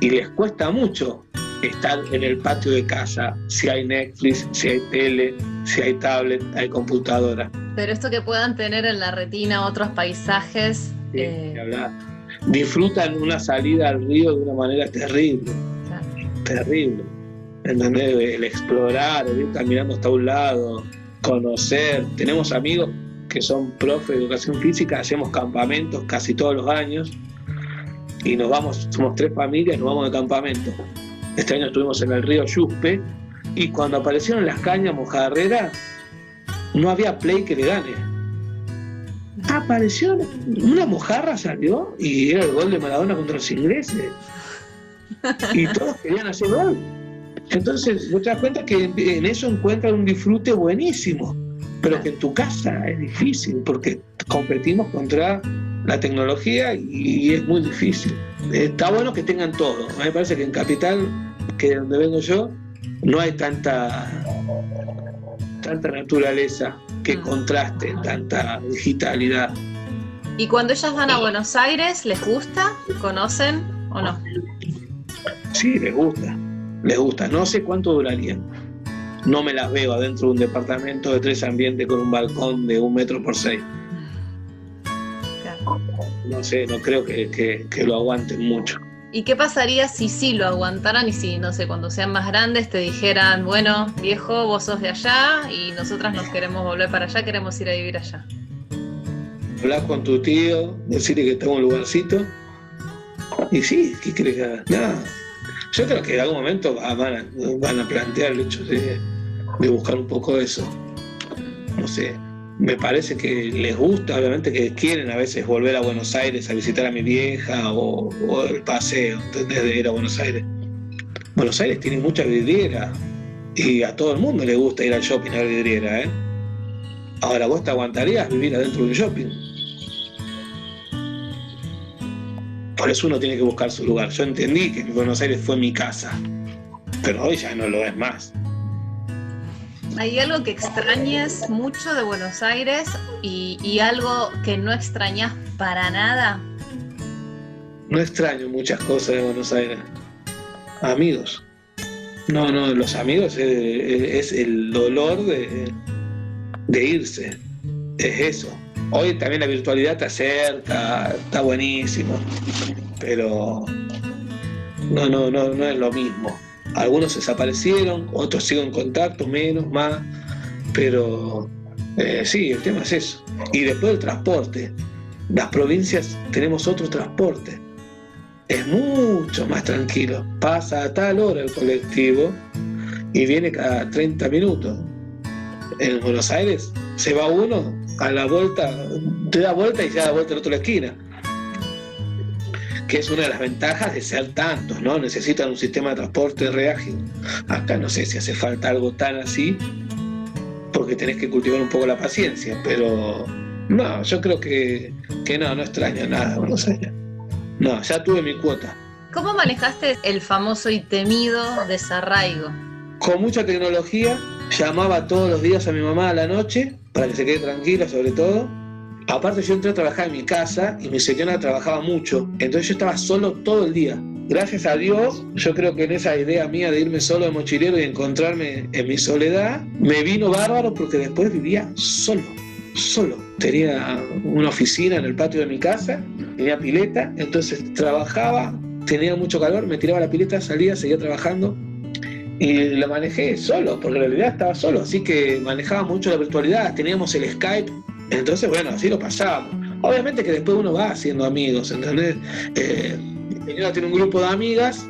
y 0.00 0.10
les 0.10 0.28
cuesta 0.30 0.70
mucho 0.70 1.24
estar 1.62 2.00
en 2.12 2.22
el 2.22 2.38
patio 2.38 2.72
de 2.72 2.84
casa, 2.84 3.36
si 3.48 3.68
hay 3.68 3.86
Netflix, 3.86 4.46
si 4.52 4.68
hay 4.68 4.80
tele, 4.90 5.34
si 5.64 5.80
hay 5.80 5.94
tablet, 5.94 6.42
hay 6.54 6.68
computadora. 6.68 7.50
Pero 7.74 7.92
esto 7.92 8.10
que 8.10 8.20
puedan 8.20 8.56
tener 8.56 8.84
en 8.84 9.00
la 9.00 9.10
retina 9.10 9.66
otros 9.66 9.88
paisajes... 9.88 10.92
Eh, 11.12 11.54
Disfrutan 12.48 13.20
una 13.20 13.40
salida 13.40 13.88
al 13.88 14.06
río 14.06 14.36
de 14.36 14.42
una 14.42 14.52
manera 14.52 14.88
terrible, 14.90 15.50
terrible. 16.44 17.02
El 17.64 18.44
explorar, 18.44 19.26
el 19.26 19.40
ir 19.40 19.52
caminando 19.52 19.94
hasta 19.94 20.10
un 20.10 20.26
lado, 20.26 20.84
conocer. 21.22 22.04
Tenemos 22.16 22.52
amigos 22.52 22.90
que 23.28 23.40
son 23.40 23.72
profes 23.72 24.08
de 24.08 24.16
educación 24.16 24.60
física, 24.60 25.00
hacemos 25.00 25.30
campamentos 25.30 26.04
casi 26.06 26.34
todos 26.34 26.54
los 26.54 26.68
años 26.68 27.10
y 28.24 28.36
nos 28.36 28.50
vamos, 28.50 28.88
somos 28.90 29.14
tres 29.14 29.32
familias, 29.34 29.78
nos 29.78 29.86
vamos 29.86 30.06
de 30.06 30.18
campamento. 30.18 30.70
Este 31.36 31.54
año 31.54 31.66
estuvimos 31.66 32.00
en 32.02 32.12
el 32.12 32.22
río 32.22 32.44
Yuspe 32.44 33.00
y 33.54 33.68
cuando 33.68 33.98
aparecieron 33.98 34.46
las 34.46 34.58
cañas 34.60 34.94
mojarreras, 34.94 35.72
no 36.74 36.90
había 36.90 37.18
play 37.18 37.44
que 37.44 37.56
le 37.56 37.66
gane. 37.66 37.92
Apareció 39.48 40.18
una 40.46 40.86
mojarra, 40.86 41.36
salió 41.36 41.94
y 41.98 42.30
era 42.32 42.44
el 42.44 42.52
gol 42.52 42.70
de 42.70 42.78
Maradona 42.78 43.14
contra 43.14 43.34
los 43.34 43.50
ingleses. 43.50 44.10
Y 45.52 45.66
todos 45.68 45.96
querían 45.98 46.26
hacer 46.26 46.48
gol. 46.48 46.76
Entonces, 47.50 48.10
vos 48.10 48.22
te 48.22 48.30
das 48.30 48.40
cuenta 48.40 48.64
que 48.64 48.84
en 48.84 49.26
eso 49.26 49.48
encuentran 49.48 49.94
un 49.94 50.04
disfrute 50.04 50.52
buenísimo, 50.52 51.36
pero 51.80 52.00
que 52.02 52.10
en 52.10 52.18
tu 52.18 52.34
casa 52.34 52.88
es 52.88 52.98
difícil 52.98 53.56
porque 53.64 54.00
competimos 54.28 54.88
contra 54.88 55.40
la 55.86 56.00
tecnología 56.00 56.74
y 56.74 57.34
es 57.34 57.44
muy 57.44 57.62
difícil. 57.62 58.14
Está 58.52 58.90
bueno 58.90 59.12
que 59.12 59.22
tengan 59.22 59.52
todo. 59.52 59.88
A 59.88 59.98
mí 59.98 60.04
me 60.04 60.12
parece 60.12 60.36
que 60.36 60.44
en 60.44 60.50
Capital, 60.50 61.08
que 61.58 61.72
es 61.72 61.76
donde 61.76 61.98
vengo 61.98 62.20
yo, 62.20 62.50
no 63.02 63.20
hay 63.20 63.32
tanta, 63.32 64.10
tanta 65.62 65.90
naturaleza 65.90 66.76
que 67.04 67.16
mm. 67.16 67.22
contraste, 67.22 67.94
tanta 68.02 68.60
digitalidad. 68.68 69.54
¿Y 70.38 70.48
cuando 70.48 70.72
ellas 70.72 70.92
van 70.94 71.10
a 71.10 71.18
Buenos 71.18 71.56
Aires, 71.56 72.04
les 72.04 72.24
gusta? 72.24 72.72
¿Conocen 73.00 73.64
o 73.90 74.02
no? 74.02 74.20
Sí, 75.52 75.78
les 75.78 75.94
gusta, 75.94 76.36
les 76.82 76.98
gusta. 76.98 77.28
No 77.28 77.46
sé 77.46 77.62
cuánto 77.62 77.92
durarían. 77.94 78.42
No 79.24 79.42
me 79.42 79.54
las 79.54 79.72
veo 79.72 79.92
adentro 79.92 80.28
de 80.28 80.32
un 80.32 80.38
departamento 80.38 81.12
de 81.12 81.20
tres 81.20 81.42
ambientes 81.42 81.86
con 81.86 82.00
un 82.00 82.10
balcón 82.10 82.66
de 82.66 82.78
un 82.78 82.94
metro 82.94 83.22
por 83.22 83.34
seis 83.34 83.60
no 86.28 86.42
sé, 86.42 86.66
no 86.66 86.80
creo 86.80 87.04
que, 87.04 87.66
lo 87.84 87.96
aguanten 87.96 88.40
mucho. 88.40 88.78
¿Y 89.12 89.22
qué 89.22 89.36
pasaría 89.36 89.88
si 89.88 90.08
sí 90.08 90.34
lo 90.34 90.46
aguantaran 90.46 91.08
y 91.08 91.12
si, 91.12 91.38
no 91.38 91.52
sé, 91.52 91.66
cuando 91.66 91.90
sean 91.90 92.12
más 92.12 92.26
grandes 92.26 92.68
te 92.68 92.78
dijeran, 92.78 93.44
bueno, 93.44 93.86
viejo, 94.02 94.46
vos 94.46 94.64
sos 94.64 94.80
de 94.80 94.90
allá 94.90 95.50
y 95.50 95.72
nosotras 95.72 96.14
nos 96.14 96.28
queremos 96.28 96.64
volver 96.64 96.90
para 96.90 97.06
allá, 97.06 97.24
queremos 97.24 97.58
ir 97.60 97.68
a 97.70 97.72
vivir 97.72 97.96
allá? 97.96 98.26
Hablar 99.62 99.86
con 99.86 100.04
tu 100.04 100.20
tío, 100.20 100.76
decirle 100.86 101.24
que 101.24 101.34
tengo 101.36 101.54
un 101.54 101.62
lugarcito. 101.62 102.26
Y 103.50 103.62
sí, 103.62 103.94
¿qué 104.02 104.12
crees 104.12 104.36
que 104.36 104.72
Nada. 104.72 105.02
Yo 105.72 105.86
creo 105.86 106.02
que 106.02 106.14
en 106.14 106.20
algún 106.20 106.36
momento 106.36 106.74
van 106.74 107.80
a, 107.80 107.88
plantear 107.88 108.32
el 108.32 108.40
hecho 108.40 108.64
de, 108.64 108.98
de 109.60 109.68
buscar 109.68 109.94
un 109.96 110.06
poco 110.06 110.38
eso. 110.38 110.68
No 111.78 111.86
sé, 111.86 112.16
me 112.58 112.76
parece 112.76 113.16
que 113.16 113.44
les 113.44 113.76
gusta, 113.76 114.16
obviamente 114.16 114.52
que 114.52 114.72
quieren 114.72 115.10
a 115.10 115.16
veces 115.16 115.46
volver 115.46 115.76
a 115.76 115.80
Buenos 115.80 116.14
Aires 116.14 116.48
a 116.48 116.54
visitar 116.54 116.86
a 116.86 116.90
mi 116.90 117.02
vieja 117.02 117.72
o, 117.72 118.10
el 118.48 118.62
paseo, 118.62 119.20
¿entendés? 119.20 119.62
De 119.62 119.76
ir 119.76 119.88
a 119.88 119.90
Buenos 119.90 120.18
Aires. 120.18 120.44
Buenos 121.34 121.60
Aires 121.60 121.80
tiene 121.80 121.98
mucha 121.98 122.24
vidriera 122.24 122.92
y 123.54 123.82
a 123.82 123.94
todo 123.94 124.12
el 124.12 124.18
mundo 124.18 124.44
le 124.44 124.56
gusta 124.56 124.84
ir 124.84 124.94
al 124.94 125.02
shopping 125.02 125.30
a 125.32 125.36
ver 125.36 125.48
vidriera, 125.48 126.02
¿eh? 126.02 126.10
Ahora, 127.20 127.46
¿vos 127.46 127.62
te 127.64 127.70
aguantarías 127.70 128.28
vivir 128.30 128.54
adentro 128.54 128.82
de 128.82 128.88
un 128.88 128.92
shopping? 128.92 129.26
Por 132.76 132.90
eso 132.90 133.06
uno 133.06 133.18
tiene 133.18 133.36
que 133.36 133.42
buscar 133.42 133.70
su 133.70 133.84
lugar. 133.84 134.10
Yo 134.10 134.24
entendí 134.24 134.72
que 134.72 134.84
Buenos 134.84 135.20
Aires 135.20 135.40
fue 135.40 135.56
mi 135.56 135.72
casa, 135.72 136.18
pero 137.02 137.24
hoy 137.24 137.36
ya 137.36 137.54
no 137.54 137.68
lo 137.68 137.84
es 137.84 137.96
más. 137.96 138.32
¿Hay 139.98 140.18
algo 140.18 140.42
que 140.44 140.50
extrañes 140.50 141.48
mucho 141.48 141.94
de 141.94 142.02
Buenos 142.02 142.42
Aires 142.42 142.86
y, 143.22 143.78
algo 143.78 144.30
que 144.44 144.58
no 144.58 144.72
extrañas 144.72 145.32
para 145.56 145.90
nada? 145.90 146.38
No 147.88 147.98
extraño 147.98 148.48
muchas 148.48 148.78
cosas 148.80 149.16
de 149.16 149.22
Buenos 149.22 149.52
Aires. 149.52 149.78
Amigos. 150.82 151.42
No, 152.28 152.50
no, 152.52 152.74
los 152.74 152.94
amigos 152.94 153.36
es, 153.38 154.32
el 154.32 154.70
dolor 154.70 155.24
de, 155.24 155.72
de, 156.68 156.84
irse. 156.84 157.38
Es 157.98 158.20
eso. 158.20 158.54
Hoy 158.90 159.14
también 159.14 159.40
la 159.40 159.46
virtualidad 159.46 159.96
te 159.96 160.04
acerca, 160.06 161.14
está 161.16 161.40
buenísimo. 161.40 162.20
Pero 163.00 163.64
no, 164.90 165.08
no, 165.08 165.30
no, 165.30 165.48
no 165.54 165.64
es 165.64 165.78
lo 165.78 165.90
mismo. 165.90 166.38
Algunos 166.76 167.14
desaparecieron, 167.14 168.08
otros 168.12 168.44
siguen 168.44 168.66
en 168.66 168.72
contacto, 168.72 169.26
menos, 169.26 169.66
más, 169.70 169.98
pero 170.74 171.48
eh, 171.96 172.22
sí, 172.24 172.52
el 172.52 172.62
tema 172.62 172.82
es 172.82 172.92
eso. 172.92 173.24
Y 173.52 173.60
después 173.60 173.94
el 173.94 173.98
transporte. 173.98 174.72
Las 175.30 175.48
provincias 175.48 176.16
tenemos 176.32 176.68
otro 176.68 176.88
transporte. 176.88 177.58
Es 178.48 178.66
mucho 178.66 179.46
más 179.46 179.64
tranquilo. 179.64 180.24
Pasa 180.38 180.84
a 180.84 180.94
tal 180.94 181.18
hora 181.18 181.42
el 181.42 181.52
colectivo 181.52 182.30
y 183.14 183.24
viene 183.24 183.50
cada 183.50 183.90
30 183.90 184.28
minutos. 184.28 184.78
En 185.80 186.00
Buenos 186.00 186.30
Aires 186.30 186.72
se 186.96 187.14
va 187.14 187.26
uno 187.26 187.74
a 188.00 188.10
la 188.10 188.26
vuelta, 188.26 188.70
te 189.30 189.40
da 189.40 189.52
vuelta 189.52 189.82
y 189.82 189.90
se 189.90 189.98
da 189.98 190.12
vuelta 190.12 190.34
la 190.34 190.40
otra 190.40 190.56
esquina 190.56 190.94
que 192.88 192.98
es 192.98 193.10
una 193.10 193.22
de 193.22 193.28
las 193.28 193.38
ventajas 193.40 193.94
de 193.94 194.00
ser 194.00 194.32
tantos, 194.32 194.80
¿no? 194.80 194.98
Necesitan 194.98 195.50
un 195.50 195.56
sistema 195.56 195.90
de 195.90 195.96
transporte 195.96 196.50
reágil. 196.50 196.96
Acá 197.48 197.76
no 197.76 197.88
sé 197.88 198.06
si 198.06 198.18
hace 198.18 198.34
falta 198.34 198.68
algo 198.68 198.92
tan 198.92 199.16
así, 199.16 199.56
porque 200.72 200.94
tenés 200.94 201.16
que 201.16 201.28
cultivar 201.28 201.60
un 201.60 201.68
poco 201.68 201.86
la 201.86 201.96
paciencia, 201.96 202.60
pero 202.62 203.26
no, 203.68 204.02
yo 204.02 204.20
creo 204.20 204.38
que, 204.38 204.92
que 205.24 205.38
no, 205.38 205.54
no 205.54 205.62
extraño 205.62 206.06
nada 206.06 206.38
Buenos 206.38 206.68
Aires. 206.68 206.92
No, 207.58 207.82
ya 207.82 208.04
tuve 208.04 208.22
mi 208.22 208.36
cuota. 208.38 208.76
¿Cómo 209.12 209.32
manejaste 209.32 209.96
el 210.02 210.20
famoso 210.20 210.68
y 210.68 210.80
temido 210.80 211.42
desarraigo? 211.66 212.50
Con 212.98 213.22
mucha 213.22 213.46
tecnología, 213.46 214.18
llamaba 214.56 215.06
todos 215.06 215.30
los 215.30 215.42
días 215.42 215.66
a 215.66 215.72
mi 215.72 215.80
mamá 215.80 216.10
a 216.10 216.14
la 216.14 216.26
noche, 216.26 216.74
para 216.92 217.08
que 217.08 217.14
se 217.14 217.24
quede 217.24 217.38
tranquila 217.38 217.88
sobre 217.88 218.12
todo, 218.12 218.48
Aparte 219.08 219.40
yo 219.42 219.54
entré 219.54 219.70
a 219.70 219.74
trabajar 219.74 220.08
en 220.08 220.12
mi 220.12 220.22
casa 220.24 220.76
y 220.80 220.88
mi 220.88 220.98
señora 220.98 221.38
trabajaba 221.38 221.80
mucho, 221.80 222.28
entonces 222.40 222.68
yo 222.68 222.72
estaba 222.72 222.96
solo 222.96 223.32
todo 223.32 223.66
el 223.66 223.72
día. 223.72 223.96
Gracias 224.28 224.66
a 224.66 224.76
Dios, 224.76 225.24
yo 225.34 225.54
creo 225.54 225.76
que 225.76 225.84
en 225.84 225.92
esa 225.92 226.16
idea 226.16 226.48
mía 226.48 226.72
de 226.72 226.80
irme 226.80 227.00
solo 227.00 227.26
de 227.26 227.30
mochilero 227.30 227.78
y 227.78 227.84
encontrarme 227.84 228.68
en 228.72 228.88
mi 228.88 228.98
soledad, 228.98 229.60
me 229.78 230.02
vino 230.02 230.30
bárbaro 230.30 230.74
porque 230.74 230.98
después 230.98 231.32
vivía 231.32 231.70
solo, 231.76 232.24
solo. 232.74 233.16
Tenía 233.38 234.04
una 234.24 234.48
oficina 234.48 234.96
en 234.96 235.04
el 235.04 235.14
patio 235.14 235.38
de 235.38 235.46
mi 235.46 235.60
casa, 235.60 236.02
tenía 236.36 236.58
pileta, 236.58 237.12
entonces 237.16 237.72
trabajaba, 237.74 238.58
tenía 238.86 239.14
mucho 239.14 239.38
calor, 239.38 239.64
me 239.68 239.78
tiraba 239.78 240.00
la 240.00 240.10
pileta, 240.10 240.40
salía, 240.40 240.74
seguía 240.74 240.98
trabajando 240.98 241.56
y 242.40 242.54
la 242.70 242.88
manejé 242.88 243.36
solo, 243.36 243.78
porque 243.78 243.98
en 243.98 244.04
realidad 244.06 244.32
estaba 244.32 244.54
solo, 244.56 244.80
así 244.80 245.04
que 245.04 245.40
manejaba 245.40 245.84
mucho 245.84 246.10
la 246.10 246.16
virtualidad, 246.16 246.74
teníamos 246.74 247.14
el 247.14 247.30
Skype 247.30 247.70
entonces, 248.10 248.48
bueno, 248.48 248.70
así 248.70 248.88
lo 248.88 248.98
pasábamos. 248.98 249.54
Obviamente 249.82 250.24
que 250.24 250.32
después 250.32 250.58
uno 250.58 250.72
va 250.72 250.90
haciendo 250.90 251.24
amigos, 251.24 251.70
¿entendés? 251.70 252.16
Eh, 252.54 252.96
mi 253.28 253.52
señora 253.52 253.72
tiene 253.72 253.88
un 253.88 253.94
grupo 253.94 254.20
de 254.20 254.26
amigas 254.26 254.86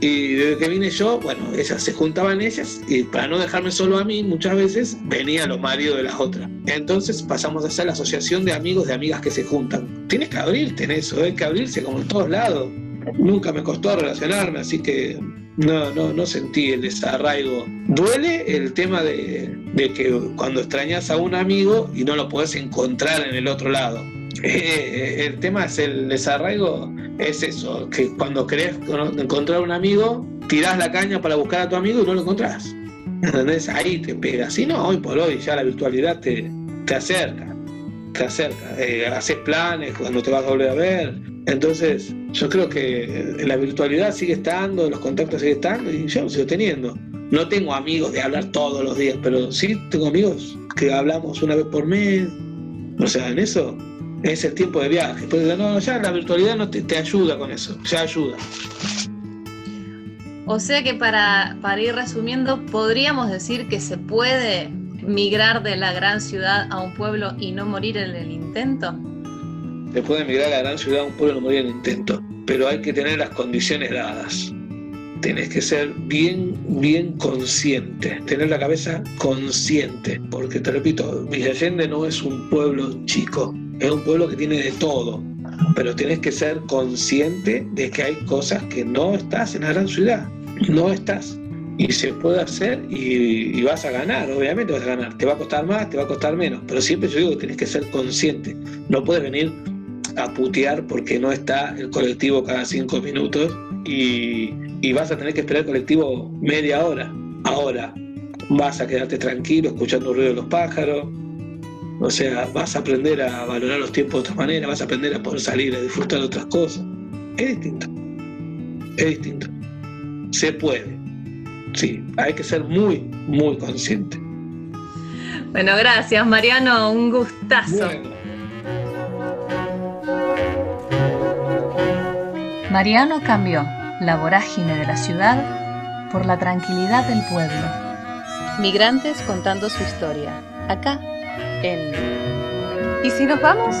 y 0.00 0.32
desde 0.32 0.58
que 0.58 0.68
vine 0.68 0.90
yo, 0.90 1.20
bueno, 1.20 1.40
ellas 1.56 1.82
se 1.82 1.92
juntaban 1.92 2.40
ellas 2.40 2.80
y 2.88 3.04
para 3.04 3.28
no 3.28 3.38
dejarme 3.38 3.70
solo 3.70 3.98
a 3.98 4.04
mí, 4.04 4.22
muchas 4.24 4.56
veces 4.56 4.96
venían 5.04 5.48
los 5.48 5.60
maridos 5.60 5.96
de 5.96 6.04
las 6.04 6.18
otras. 6.18 6.48
Entonces 6.66 7.22
pasamos 7.22 7.64
a 7.64 7.70
ser 7.70 7.86
la 7.86 7.92
asociación 7.92 8.44
de 8.44 8.52
amigos 8.52 8.88
de 8.88 8.94
amigas 8.94 9.20
que 9.20 9.30
se 9.30 9.44
juntan. 9.44 10.08
Tienes 10.08 10.30
que 10.30 10.38
abrirte 10.38 10.84
en 10.84 10.92
eso, 10.92 11.22
hay 11.22 11.34
que 11.34 11.44
abrirse 11.44 11.82
como 11.82 12.00
en 12.00 12.08
todos 12.08 12.28
lados. 12.28 12.68
Nunca 13.14 13.52
me 13.52 13.62
costó 13.62 13.94
relacionarme, 13.96 14.60
así 14.60 14.80
que 14.80 15.18
no, 15.56 15.90
no, 15.94 16.12
no 16.12 16.26
sentí 16.26 16.72
el 16.72 16.82
desarraigo. 16.82 17.66
Duele 17.88 18.44
el 18.56 18.72
tema 18.72 19.02
de, 19.02 19.50
que 19.76 20.10
cuando 20.36 20.60
extrañas 20.60 21.10
a 21.10 21.16
un 21.16 21.34
amigo 21.34 21.90
y 21.94 22.04
no 22.04 22.16
lo 22.16 22.28
puedes 22.28 22.54
encontrar 22.54 23.26
en 23.26 23.34
el 23.34 23.48
otro 23.48 23.70
lado. 23.70 24.02
Eh, 24.42 25.26
el 25.26 25.38
tema 25.40 25.66
es 25.66 25.78
el 25.78 26.08
desarraigo, 26.08 26.92
es 27.18 27.42
eso, 27.42 27.88
que 27.90 28.10
cuando 28.16 28.46
querés 28.46 28.76
encontrar 29.18 29.60
un 29.60 29.70
amigo, 29.70 30.26
tirás 30.48 30.78
la 30.78 30.90
caña 30.90 31.20
para 31.20 31.36
buscar 31.36 31.62
a 31.62 31.68
tu 31.68 31.76
amigo 31.76 32.02
y 32.02 32.06
no 32.06 32.14
lo 32.14 32.22
encontrás. 32.22 32.74
¿Entendés? 33.22 33.68
Ahí 33.68 33.98
te 33.98 34.14
pega. 34.14 34.50
Si 34.50 34.66
no, 34.66 34.88
hoy 34.88 34.96
por 34.96 35.18
hoy 35.18 35.38
ya 35.38 35.54
la 35.54 35.62
virtualidad 35.62 36.18
te, 36.20 36.50
te 36.86 36.94
acerca, 36.94 37.54
te 38.14 38.24
acerca. 38.24 38.74
Eh, 38.78 39.06
haces 39.06 39.36
planes 39.44 39.96
cuando 39.96 40.22
te 40.22 40.30
vas 40.30 40.44
a 40.44 40.48
volver 40.48 40.70
a 40.70 40.74
ver. 40.74 41.31
Entonces, 41.46 42.14
yo 42.32 42.48
creo 42.48 42.68
que 42.68 43.36
la 43.44 43.56
virtualidad 43.56 44.14
sigue 44.14 44.34
estando, 44.34 44.88
los 44.88 45.00
contactos 45.00 45.40
siguen 45.40 45.56
estando 45.56 45.90
y 45.92 46.06
yo 46.06 46.28
sigo 46.28 46.46
teniendo. 46.46 46.96
No 47.30 47.48
tengo 47.48 47.74
amigos 47.74 48.12
de 48.12 48.22
hablar 48.22 48.44
todos 48.52 48.84
los 48.84 48.96
días, 48.96 49.16
pero 49.22 49.50
sí 49.50 49.80
tengo 49.90 50.08
amigos 50.08 50.56
que 50.76 50.92
hablamos 50.92 51.42
una 51.42 51.56
vez 51.56 51.64
por 51.66 51.86
mes. 51.86 52.28
O 53.00 53.06
sea, 53.06 53.28
en 53.28 53.38
eso 53.38 53.76
es 54.22 54.44
el 54.44 54.54
tiempo 54.54 54.80
de 54.80 54.90
viaje. 54.90 55.26
Pues 55.28 55.58
no, 55.58 55.78
ya 55.78 55.98
la 55.98 56.12
virtualidad 56.12 56.56
no 56.56 56.70
te, 56.70 56.96
ayuda 56.96 57.38
con 57.38 57.50
eso, 57.50 57.76
ya 57.84 58.02
ayuda. 58.02 58.36
O 60.46 60.60
sea 60.60 60.82
que 60.82 60.94
para, 60.94 61.56
para 61.60 61.80
ir 61.80 61.94
resumiendo, 61.94 62.64
podríamos 62.66 63.30
decir 63.30 63.68
que 63.68 63.80
se 63.80 63.96
puede 63.96 64.68
migrar 64.68 65.62
de 65.62 65.76
la 65.76 65.92
gran 65.92 66.20
ciudad 66.20 66.68
a 66.70 66.80
un 66.80 66.94
pueblo 66.94 67.34
y 67.38 67.52
no 67.52 67.66
morir 67.66 67.96
en 67.96 68.14
el 68.14 68.30
intento. 68.30 68.94
Se 69.92 70.00
puede 70.00 70.24
migrar 70.24 70.46
a 70.46 70.50
la 70.50 70.62
gran 70.62 70.78
ciudad 70.78 71.04
un 71.04 71.12
pueblo 71.12 71.34
y 71.34 71.36
no 71.36 71.40
morir 71.42 71.58
en 71.60 71.66
intento, 71.68 72.22
pero 72.46 72.66
hay 72.66 72.80
que 72.80 72.94
tener 72.94 73.18
las 73.18 73.28
condiciones 73.30 73.90
dadas. 73.90 74.50
Tienes 75.20 75.50
que 75.50 75.60
ser 75.60 75.92
bien, 76.06 76.56
bien 76.80 77.12
consciente, 77.18 78.18
tener 78.26 78.48
la 78.48 78.58
cabeza 78.58 79.04
consciente, 79.18 80.18
porque 80.30 80.60
te 80.60 80.72
repito, 80.72 81.24
Villa 81.26 81.50
Allende 81.50 81.86
no 81.86 82.06
es 82.06 82.22
un 82.22 82.48
pueblo 82.48 82.98
chico, 83.04 83.54
es 83.80 83.90
un 83.90 84.00
pueblo 84.00 84.28
que 84.28 84.36
tiene 84.36 84.62
de 84.62 84.72
todo, 84.72 85.22
pero 85.76 85.94
tienes 85.94 86.20
que 86.20 86.32
ser 86.32 86.58
consciente 86.68 87.66
de 87.72 87.90
que 87.90 88.02
hay 88.02 88.14
cosas 88.24 88.62
que 88.64 88.84
no 88.84 89.14
estás 89.14 89.54
en 89.54 89.62
la 89.62 89.74
gran 89.74 89.88
ciudad, 89.88 90.26
no 90.68 90.90
estás. 90.90 91.38
Y 91.78 91.90
se 91.90 92.12
puede 92.14 92.40
hacer 92.40 92.82
y, 92.90 93.62
vas 93.62 93.84
a 93.84 93.90
ganar, 93.90 94.30
obviamente 94.30 94.72
vas 94.72 94.82
a 94.82 94.86
ganar. 94.86 95.18
Te 95.18 95.26
va 95.26 95.32
a 95.32 95.38
costar 95.38 95.66
más, 95.66 95.88
te 95.88 95.96
va 95.96 96.04
a 96.04 96.06
costar 96.06 96.36
menos, 96.36 96.60
pero 96.66 96.80
siempre 96.80 97.08
yo 97.08 97.18
digo 97.18 97.30
que 97.32 97.38
tienes 97.38 97.56
que 97.56 97.66
ser 97.66 97.90
consciente. 97.90 98.54
No 98.88 99.02
puedes 99.02 99.22
venir 99.22 99.52
a 100.16 100.32
putear 100.34 100.86
porque 100.86 101.18
no 101.18 101.32
está 101.32 101.74
el 101.78 101.90
colectivo 101.90 102.44
cada 102.44 102.64
cinco 102.64 103.00
minutos 103.00 103.56
y, 103.84 104.50
y 104.80 104.92
vas 104.92 105.10
a 105.10 105.16
tener 105.16 105.34
que 105.34 105.40
esperar 105.40 105.60
el 105.62 105.66
colectivo 105.66 106.30
media 106.40 106.84
hora. 106.84 107.12
Ahora, 107.44 107.94
vas 108.50 108.80
a 108.80 108.86
quedarte 108.86 109.18
tranquilo 109.18 109.70
escuchando 109.70 110.10
el 110.10 110.16
ruido 110.16 110.30
de 110.30 110.36
los 110.36 110.46
pájaros, 110.46 111.06
o 112.00 112.10
sea, 112.10 112.48
vas 112.52 112.74
a 112.74 112.80
aprender 112.80 113.22
a 113.22 113.44
valorar 113.46 113.78
los 113.78 113.92
tiempos 113.92 114.14
de 114.14 114.30
otra 114.30 114.34
manera, 114.34 114.66
vas 114.66 114.80
a 114.80 114.84
aprender 114.84 115.14
a 115.14 115.22
poder 115.22 115.40
salir, 115.40 115.74
a 115.74 115.80
disfrutar 115.80 116.18
de 116.20 116.26
otras 116.26 116.46
cosas. 116.46 116.84
Es 117.36 117.60
distinto. 117.60 117.86
Es 118.96 119.06
distinto. 119.06 119.46
Se 120.32 120.52
puede. 120.52 120.98
Sí, 121.74 122.02
hay 122.16 122.32
que 122.34 122.42
ser 122.42 122.64
muy, 122.64 123.00
muy 123.28 123.56
consciente. 123.56 124.18
Bueno, 125.52 125.72
gracias 125.76 126.26
Mariano, 126.26 126.90
un 126.90 127.10
gustazo. 127.10 127.88
Mariano 132.72 133.20
cambió 133.22 133.66
la 134.00 134.16
vorágine 134.16 134.74
de 134.78 134.86
la 134.86 134.96
ciudad 134.96 136.08
por 136.10 136.24
la 136.24 136.38
tranquilidad 136.38 137.06
del 137.06 137.20
pueblo. 137.26 137.68
Migrantes 138.60 139.20
contando 139.26 139.68
su 139.68 139.82
historia. 139.82 140.32
Acá 140.70 140.98
¿Y 143.04 143.10
si 143.10 143.26
nos 143.26 143.42
vamos? 143.42 143.76